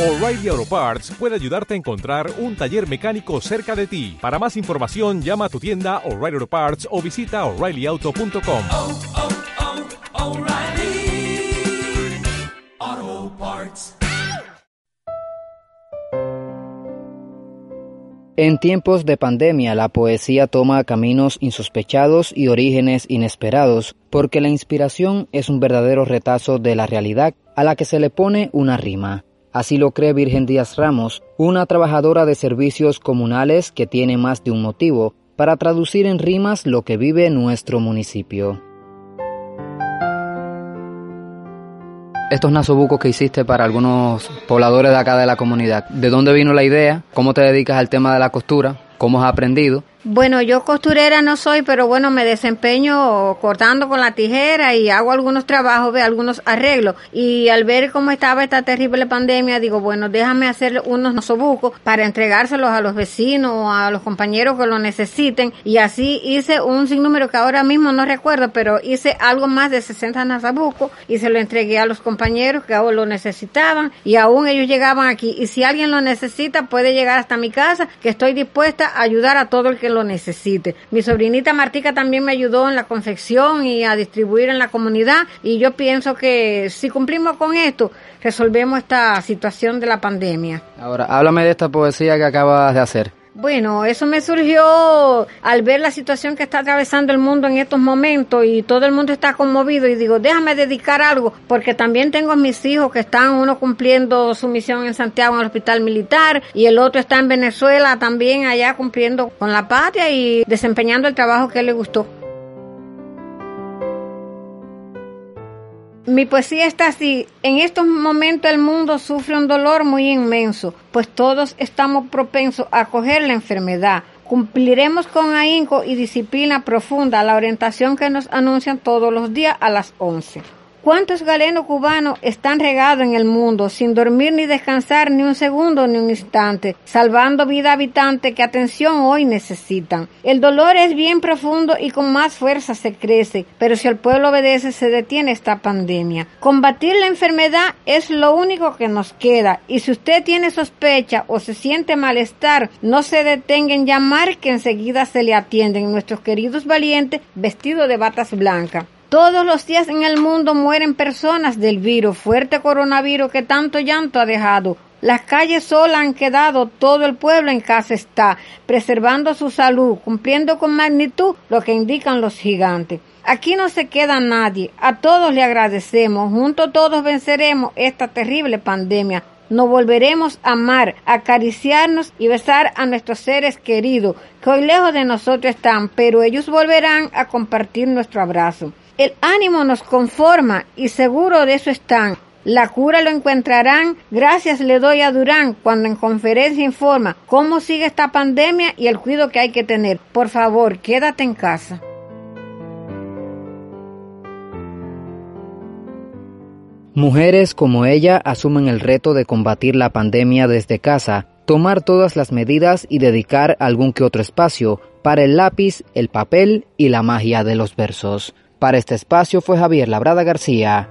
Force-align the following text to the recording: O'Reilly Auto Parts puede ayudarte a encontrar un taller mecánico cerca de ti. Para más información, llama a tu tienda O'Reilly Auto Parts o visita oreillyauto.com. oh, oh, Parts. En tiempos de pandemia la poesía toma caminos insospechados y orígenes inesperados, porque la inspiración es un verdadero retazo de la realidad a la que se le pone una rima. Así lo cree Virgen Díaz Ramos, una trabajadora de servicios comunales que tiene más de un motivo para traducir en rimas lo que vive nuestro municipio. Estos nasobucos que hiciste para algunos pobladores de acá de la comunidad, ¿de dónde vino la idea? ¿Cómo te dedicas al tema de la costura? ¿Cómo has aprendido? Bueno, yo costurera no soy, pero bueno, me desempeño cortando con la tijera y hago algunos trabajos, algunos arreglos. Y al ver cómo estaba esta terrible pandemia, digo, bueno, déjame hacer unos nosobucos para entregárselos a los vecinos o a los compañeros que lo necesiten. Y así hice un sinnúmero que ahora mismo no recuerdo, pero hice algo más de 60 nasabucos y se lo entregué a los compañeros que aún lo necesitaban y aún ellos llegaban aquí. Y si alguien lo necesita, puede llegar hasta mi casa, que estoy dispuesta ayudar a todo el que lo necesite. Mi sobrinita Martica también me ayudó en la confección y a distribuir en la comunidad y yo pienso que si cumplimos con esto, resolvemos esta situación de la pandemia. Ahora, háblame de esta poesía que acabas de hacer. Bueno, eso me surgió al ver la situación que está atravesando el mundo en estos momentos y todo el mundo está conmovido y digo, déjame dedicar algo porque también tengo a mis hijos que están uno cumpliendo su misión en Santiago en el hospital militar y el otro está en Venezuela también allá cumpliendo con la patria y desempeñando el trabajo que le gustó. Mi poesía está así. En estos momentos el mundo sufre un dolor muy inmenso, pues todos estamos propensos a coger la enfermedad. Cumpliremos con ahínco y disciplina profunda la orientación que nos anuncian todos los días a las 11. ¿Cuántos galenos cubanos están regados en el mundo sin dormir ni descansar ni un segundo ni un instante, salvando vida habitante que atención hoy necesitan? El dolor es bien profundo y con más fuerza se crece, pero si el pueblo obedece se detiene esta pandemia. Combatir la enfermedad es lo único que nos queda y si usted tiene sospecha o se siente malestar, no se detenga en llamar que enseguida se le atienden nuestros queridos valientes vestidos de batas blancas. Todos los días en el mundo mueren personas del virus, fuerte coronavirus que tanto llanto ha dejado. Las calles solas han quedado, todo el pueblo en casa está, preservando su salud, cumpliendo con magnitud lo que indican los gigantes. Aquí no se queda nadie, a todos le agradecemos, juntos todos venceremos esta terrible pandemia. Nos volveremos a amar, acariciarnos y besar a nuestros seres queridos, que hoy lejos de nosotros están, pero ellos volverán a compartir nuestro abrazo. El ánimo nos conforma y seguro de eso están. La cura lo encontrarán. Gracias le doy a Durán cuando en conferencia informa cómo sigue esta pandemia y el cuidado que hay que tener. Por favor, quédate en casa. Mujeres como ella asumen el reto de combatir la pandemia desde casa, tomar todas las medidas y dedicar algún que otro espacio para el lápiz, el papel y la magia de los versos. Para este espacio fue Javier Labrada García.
O'Reilly 0.00 0.48
Auto 0.48 0.64
Parts 0.64 1.12
puede 1.18 1.34
ayudarte 1.34 1.74
a 1.74 1.76
encontrar 1.76 2.30
un 2.38 2.56
taller 2.56 2.88
mecánico 2.88 3.38
cerca 3.42 3.76
de 3.76 3.86
ti. 3.86 4.16
Para 4.18 4.38
más 4.38 4.56
información, 4.56 5.20
llama 5.20 5.44
a 5.44 5.48
tu 5.50 5.60
tienda 5.60 5.98
O'Reilly 6.06 6.36
Auto 6.36 6.46
Parts 6.46 6.88
o 6.90 7.02
visita 7.02 7.44
oreillyauto.com. 7.44 8.62
oh, 8.72 8.98
oh, 12.88 13.32
Parts. 13.38 13.94
En 18.38 18.56
tiempos 18.56 19.04
de 19.04 19.18
pandemia 19.18 19.74
la 19.74 19.90
poesía 19.90 20.46
toma 20.46 20.82
caminos 20.84 21.36
insospechados 21.40 22.32
y 22.34 22.48
orígenes 22.48 23.04
inesperados, 23.06 23.96
porque 24.08 24.40
la 24.40 24.48
inspiración 24.48 25.28
es 25.32 25.50
un 25.50 25.60
verdadero 25.60 26.06
retazo 26.06 26.58
de 26.58 26.74
la 26.74 26.86
realidad 26.86 27.34
a 27.54 27.64
la 27.64 27.76
que 27.76 27.84
se 27.84 28.00
le 28.00 28.08
pone 28.08 28.48
una 28.54 28.78
rima. 28.78 29.24
Así 29.52 29.78
lo 29.78 29.90
cree 29.90 30.12
Virgen 30.12 30.46
Díaz 30.46 30.76
Ramos, 30.76 31.24
una 31.36 31.66
trabajadora 31.66 32.24
de 32.24 32.36
servicios 32.36 33.00
comunales 33.00 33.72
que 33.72 33.88
tiene 33.88 34.16
más 34.16 34.44
de 34.44 34.52
un 34.52 34.62
motivo 34.62 35.14
para 35.34 35.56
traducir 35.56 36.06
en 36.06 36.20
rimas 36.20 36.66
lo 36.66 36.82
que 36.82 36.96
vive 36.96 37.28
nuestro 37.30 37.80
municipio. 37.80 38.62
Estos 42.30 42.52
nasobucos 42.52 43.00
que 43.00 43.08
hiciste 43.08 43.44
para 43.44 43.64
algunos 43.64 44.30
pobladores 44.46 44.92
de 44.92 44.98
acá 44.98 45.16
de 45.16 45.26
la 45.26 45.34
comunidad, 45.34 45.88
¿de 45.88 46.10
dónde 46.10 46.32
vino 46.32 46.52
la 46.52 46.62
idea? 46.62 47.02
¿Cómo 47.12 47.34
te 47.34 47.40
dedicas 47.40 47.76
al 47.76 47.88
tema 47.88 48.12
de 48.12 48.20
la 48.20 48.30
costura? 48.30 48.89
¿Cómo 49.00 49.22
has 49.22 49.32
aprendido? 49.32 49.82
Bueno, 50.02 50.40
yo 50.40 50.64
costurera 50.64 51.20
no 51.20 51.36
soy, 51.36 51.60
pero 51.60 51.86
bueno, 51.86 52.10
me 52.10 52.24
desempeño 52.24 53.34
cortando 53.34 53.86
con 53.86 54.00
la 54.00 54.12
tijera 54.12 54.74
y 54.74 54.88
hago 54.88 55.12
algunos 55.12 55.44
trabajos, 55.44 55.94
algunos 55.96 56.40
arreglos. 56.46 56.94
Y 57.12 57.50
al 57.50 57.64
ver 57.64 57.92
cómo 57.92 58.10
estaba 58.10 58.42
esta 58.42 58.62
terrible 58.62 59.04
pandemia, 59.04 59.60
digo, 59.60 59.80
bueno, 59.80 60.08
déjame 60.08 60.48
hacer 60.48 60.82
unos 60.86 61.12
nosobucos 61.12 61.78
para 61.80 62.06
entregárselos 62.06 62.70
a 62.70 62.80
los 62.80 62.94
vecinos 62.94 63.52
o 63.54 63.70
a 63.70 63.90
los 63.90 64.00
compañeros 64.00 64.58
que 64.58 64.64
lo 64.64 64.78
necesiten. 64.78 65.52
Y 65.64 65.76
así 65.76 66.18
hice 66.24 66.62
un 66.62 66.88
sinnúmero 66.88 67.28
que 67.28 67.36
ahora 67.36 67.62
mismo 67.62 67.92
no 67.92 68.06
recuerdo, 68.06 68.54
pero 68.54 68.80
hice 68.82 69.18
algo 69.20 69.48
más 69.48 69.70
de 69.70 69.82
60 69.82 70.24
nasabucos 70.24 70.90
y 71.08 71.18
se 71.18 71.28
lo 71.28 71.38
entregué 71.38 71.78
a 71.78 71.84
los 71.84 72.00
compañeros 72.00 72.64
que 72.64 72.72
aún 72.72 72.96
lo 72.96 73.04
necesitaban 73.04 73.92
y 74.02 74.16
aún 74.16 74.48
ellos 74.48 74.66
llegaban 74.66 75.08
aquí. 75.08 75.36
Y 75.38 75.46
si 75.46 75.62
alguien 75.62 75.90
lo 75.90 76.00
necesita, 76.00 76.68
puede 76.68 76.94
llegar 76.94 77.18
hasta 77.18 77.36
mi 77.36 77.50
casa, 77.50 77.86
que 78.00 78.08
estoy 78.08 78.32
dispuesta 78.32 78.89
ayudar 78.96 79.36
a 79.36 79.46
todo 79.46 79.68
el 79.68 79.78
que 79.78 79.90
lo 79.90 80.04
necesite. 80.04 80.76
Mi 80.90 81.02
sobrinita 81.02 81.52
Martica 81.52 81.92
también 81.92 82.24
me 82.24 82.32
ayudó 82.32 82.68
en 82.68 82.76
la 82.76 82.84
confección 82.84 83.64
y 83.64 83.84
a 83.84 83.96
distribuir 83.96 84.48
en 84.48 84.58
la 84.58 84.68
comunidad 84.68 85.26
y 85.42 85.58
yo 85.58 85.72
pienso 85.72 86.14
que 86.14 86.68
si 86.70 86.90
cumplimos 86.90 87.36
con 87.36 87.56
esto, 87.56 87.90
resolvemos 88.22 88.78
esta 88.78 89.20
situación 89.22 89.80
de 89.80 89.86
la 89.86 90.00
pandemia. 90.00 90.62
Ahora, 90.78 91.04
háblame 91.04 91.44
de 91.44 91.50
esta 91.50 91.68
poesía 91.68 92.16
que 92.16 92.24
acabas 92.24 92.74
de 92.74 92.80
hacer. 92.80 93.19
Bueno, 93.40 93.86
eso 93.86 94.04
me 94.04 94.20
surgió 94.20 95.26
al 95.40 95.62
ver 95.62 95.80
la 95.80 95.90
situación 95.90 96.36
que 96.36 96.42
está 96.42 96.58
atravesando 96.58 97.10
el 97.10 97.18
mundo 97.18 97.48
en 97.48 97.56
estos 97.56 97.80
momentos 97.80 98.44
y 98.44 98.62
todo 98.62 98.84
el 98.84 98.92
mundo 98.92 99.14
está 99.14 99.32
conmovido 99.32 99.86
y 99.88 99.94
digo, 99.94 100.18
déjame 100.18 100.54
dedicar 100.54 101.00
algo 101.00 101.32
porque 101.48 101.72
también 101.72 102.10
tengo 102.10 102.32
a 102.32 102.36
mis 102.36 102.62
hijos 102.66 102.92
que 102.92 102.98
están 102.98 103.32
uno 103.32 103.58
cumpliendo 103.58 104.34
su 104.34 104.46
misión 104.46 104.84
en 104.84 104.92
Santiago 104.92 105.36
en 105.36 105.40
el 105.40 105.46
hospital 105.46 105.80
militar 105.80 106.42
y 106.52 106.66
el 106.66 106.78
otro 106.78 107.00
está 107.00 107.18
en 107.18 107.28
Venezuela 107.28 107.98
también 107.98 108.44
allá 108.44 108.76
cumpliendo 108.76 109.30
con 109.30 109.50
la 109.52 109.68
patria 109.68 110.10
y 110.10 110.44
desempeñando 110.46 111.08
el 111.08 111.14
trabajo 111.14 111.48
que 111.48 111.62
le 111.62 111.72
gustó. 111.72 112.19
Mi 116.06 116.24
poesía 116.24 116.66
está 116.66 116.88
así. 116.88 117.26
En 117.42 117.58
estos 117.58 117.86
momentos 117.86 118.50
el 118.50 118.58
mundo 118.58 118.98
sufre 118.98 119.36
un 119.36 119.48
dolor 119.48 119.84
muy 119.84 120.10
inmenso, 120.10 120.74
pues 120.92 121.06
todos 121.08 121.54
estamos 121.58 122.08
propensos 122.08 122.66
a 122.70 122.86
coger 122.86 123.22
la 123.22 123.34
enfermedad. 123.34 124.02
Cumpliremos 124.24 125.06
con 125.06 125.34
ahínco 125.34 125.84
y 125.84 125.96
disciplina 125.96 126.64
profunda 126.64 127.22
la 127.22 127.36
orientación 127.36 127.96
que 127.96 128.08
nos 128.08 128.28
anuncian 128.32 128.78
todos 128.78 129.12
los 129.12 129.34
días 129.34 129.56
a 129.60 129.68
las 129.68 129.92
11. 129.98 130.42
¿Cuántos 130.82 131.22
galenos 131.22 131.66
cubanos 131.66 132.18
están 132.22 132.58
regados 132.58 133.04
en 133.04 133.14
el 133.14 133.26
mundo 133.26 133.68
sin 133.68 133.92
dormir 133.92 134.32
ni 134.32 134.46
descansar 134.46 135.10
ni 135.10 135.22
un 135.22 135.34
segundo 135.34 135.86
ni 135.86 135.98
un 135.98 136.08
instante, 136.08 136.74
salvando 136.86 137.44
vida 137.44 137.72
habitante 137.72 138.32
que 138.32 138.42
atención 138.42 139.00
hoy 139.00 139.26
necesitan? 139.26 140.08
El 140.22 140.40
dolor 140.40 140.76
es 140.76 140.94
bien 140.94 141.20
profundo 141.20 141.76
y 141.78 141.90
con 141.90 142.10
más 142.14 142.38
fuerza 142.38 142.74
se 142.74 142.94
crece, 142.94 143.44
pero 143.58 143.76
si 143.76 143.88
el 143.88 143.96
pueblo 143.96 144.30
obedece 144.30 144.72
se 144.72 144.88
detiene 144.88 145.32
esta 145.32 145.56
pandemia. 145.56 146.26
Combatir 146.40 146.94
la 146.96 147.08
enfermedad 147.08 147.74
es 147.84 148.08
lo 148.08 148.34
único 148.34 148.76
que 148.76 148.88
nos 148.88 149.12
queda 149.12 149.60
y 149.68 149.80
si 149.80 149.90
usted 149.90 150.24
tiene 150.24 150.50
sospecha 150.50 151.24
o 151.26 151.40
se 151.40 151.52
siente 151.52 151.94
malestar, 151.94 152.70
no 152.80 153.02
se 153.02 153.22
detenga 153.22 153.74
en 153.74 153.84
llamar 153.84 154.38
que 154.38 154.48
enseguida 154.48 155.04
se 155.04 155.24
le 155.24 155.34
atienden 155.34 155.92
nuestros 155.92 156.20
queridos 156.20 156.64
valientes 156.64 157.20
vestidos 157.34 157.86
de 157.86 157.98
batas 157.98 158.30
blancas. 158.30 158.86
Todos 159.10 159.44
los 159.44 159.66
días 159.66 159.88
en 159.88 160.04
el 160.04 160.20
mundo 160.20 160.54
mueren 160.54 160.94
personas 160.94 161.58
del 161.58 161.78
virus, 161.78 162.16
fuerte 162.16 162.60
coronavirus 162.60 163.32
que 163.32 163.42
tanto 163.42 163.80
llanto 163.80 164.20
ha 164.20 164.24
dejado. 164.24 164.76
Las 165.00 165.22
calles 165.22 165.64
solas 165.64 165.96
han 165.96 166.14
quedado, 166.14 166.66
todo 166.66 167.06
el 167.06 167.16
pueblo 167.16 167.50
en 167.50 167.60
casa 167.60 167.92
está, 167.92 168.38
preservando 168.66 169.34
su 169.34 169.50
salud, 169.50 169.98
cumpliendo 170.04 170.60
con 170.60 170.76
magnitud 170.76 171.34
lo 171.48 171.60
que 171.60 171.72
indican 171.72 172.20
los 172.20 172.38
gigantes. 172.38 173.00
Aquí 173.24 173.56
no 173.56 173.68
se 173.68 173.88
queda 173.88 174.20
nadie, 174.20 174.70
a 174.78 174.98
todos 174.98 175.34
le 175.34 175.42
agradecemos, 175.42 176.30
juntos 176.30 176.72
todos 176.72 177.02
venceremos 177.02 177.72
esta 177.74 178.06
terrible 178.06 178.60
pandemia. 178.60 179.24
Nos 179.48 179.68
volveremos 179.68 180.38
a 180.44 180.52
amar, 180.52 180.94
acariciarnos 181.04 182.12
y 182.20 182.28
besar 182.28 182.72
a 182.76 182.86
nuestros 182.86 183.18
seres 183.18 183.58
queridos, 183.58 184.14
que 184.40 184.50
hoy 184.50 184.64
lejos 184.64 184.92
de 184.92 185.04
nosotros 185.04 185.52
están, 185.52 185.88
pero 185.88 186.22
ellos 186.22 186.48
volverán 186.48 187.10
a 187.12 187.26
compartir 187.26 187.88
nuestro 187.88 188.22
abrazo. 188.22 188.72
El 189.00 189.14
ánimo 189.22 189.64
nos 189.64 189.82
conforma 189.82 190.66
y 190.76 190.88
seguro 190.88 191.46
de 191.46 191.54
eso 191.54 191.70
están. 191.70 192.18
La 192.44 192.68
cura 192.68 193.00
lo 193.00 193.08
encontrarán. 193.08 193.96
Gracias 194.10 194.60
le 194.60 194.78
doy 194.78 195.00
a 195.00 195.10
Durán 195.10 195.56
cuando 195.62 195.88
en 195.88 195.96
conferencia 195.96 196.62
informa 196.62 197.16
cómo 197.24 197.60
sigue 197.60 197.86
esta 197.86 198.12
pandemia 198.12 198.74
y 198.76 198.88
el 198.88 198.98
cuidado 198.98 199.30
que 199.30 199.40
hay 199.40 199.52
que 199.52 199.64
tener. 199.64 199.98
Por 200.12 200.28
favor, 200.28 200.80
quédate 200.80 201.22
en 201.22 201.32
casa. 201.32 201.80
Mujeres 206.92 207.54
como 207.54 207.86
ella 207.86 208.18
asumen 208.18 208.68
el 208.68 208.80
reto 208.80 209.14
de 209.14 209.24
combatir 209.24 209.76
la 209.76 209.88
pandemia 209.88 210.46
desde 210.46 210.78
casa, 210.78 211.26
tomar 211.46 211.80
todas 211.80 212.16
las 212.16 212.32
medidas 212.32 212.86
y 212.90 212.98
dedicar 212.98 213.56
algún 213.60 213.94
que 213.94 214.04
otro 214.04 214.20
espacio 214.20 214.78
para 215.02 215.24
el 215.24 215.38
lápiz, 215.38 215.84
el 215.94 216.10
papel 216.10 216.66
y 216.76 216.90
la 216.90 217.02
magia 217.02 217.44
de 217.44 217.54
los 217.54 217.76
versos. 217.76 218.34
Para 218.60 218.76
este 218.76 218.94
espacio 218.94 219.40
fue 219.40 219.56
Javier 219.56 219.88
Labrada 219.88 220.22
García. 220.22 220.90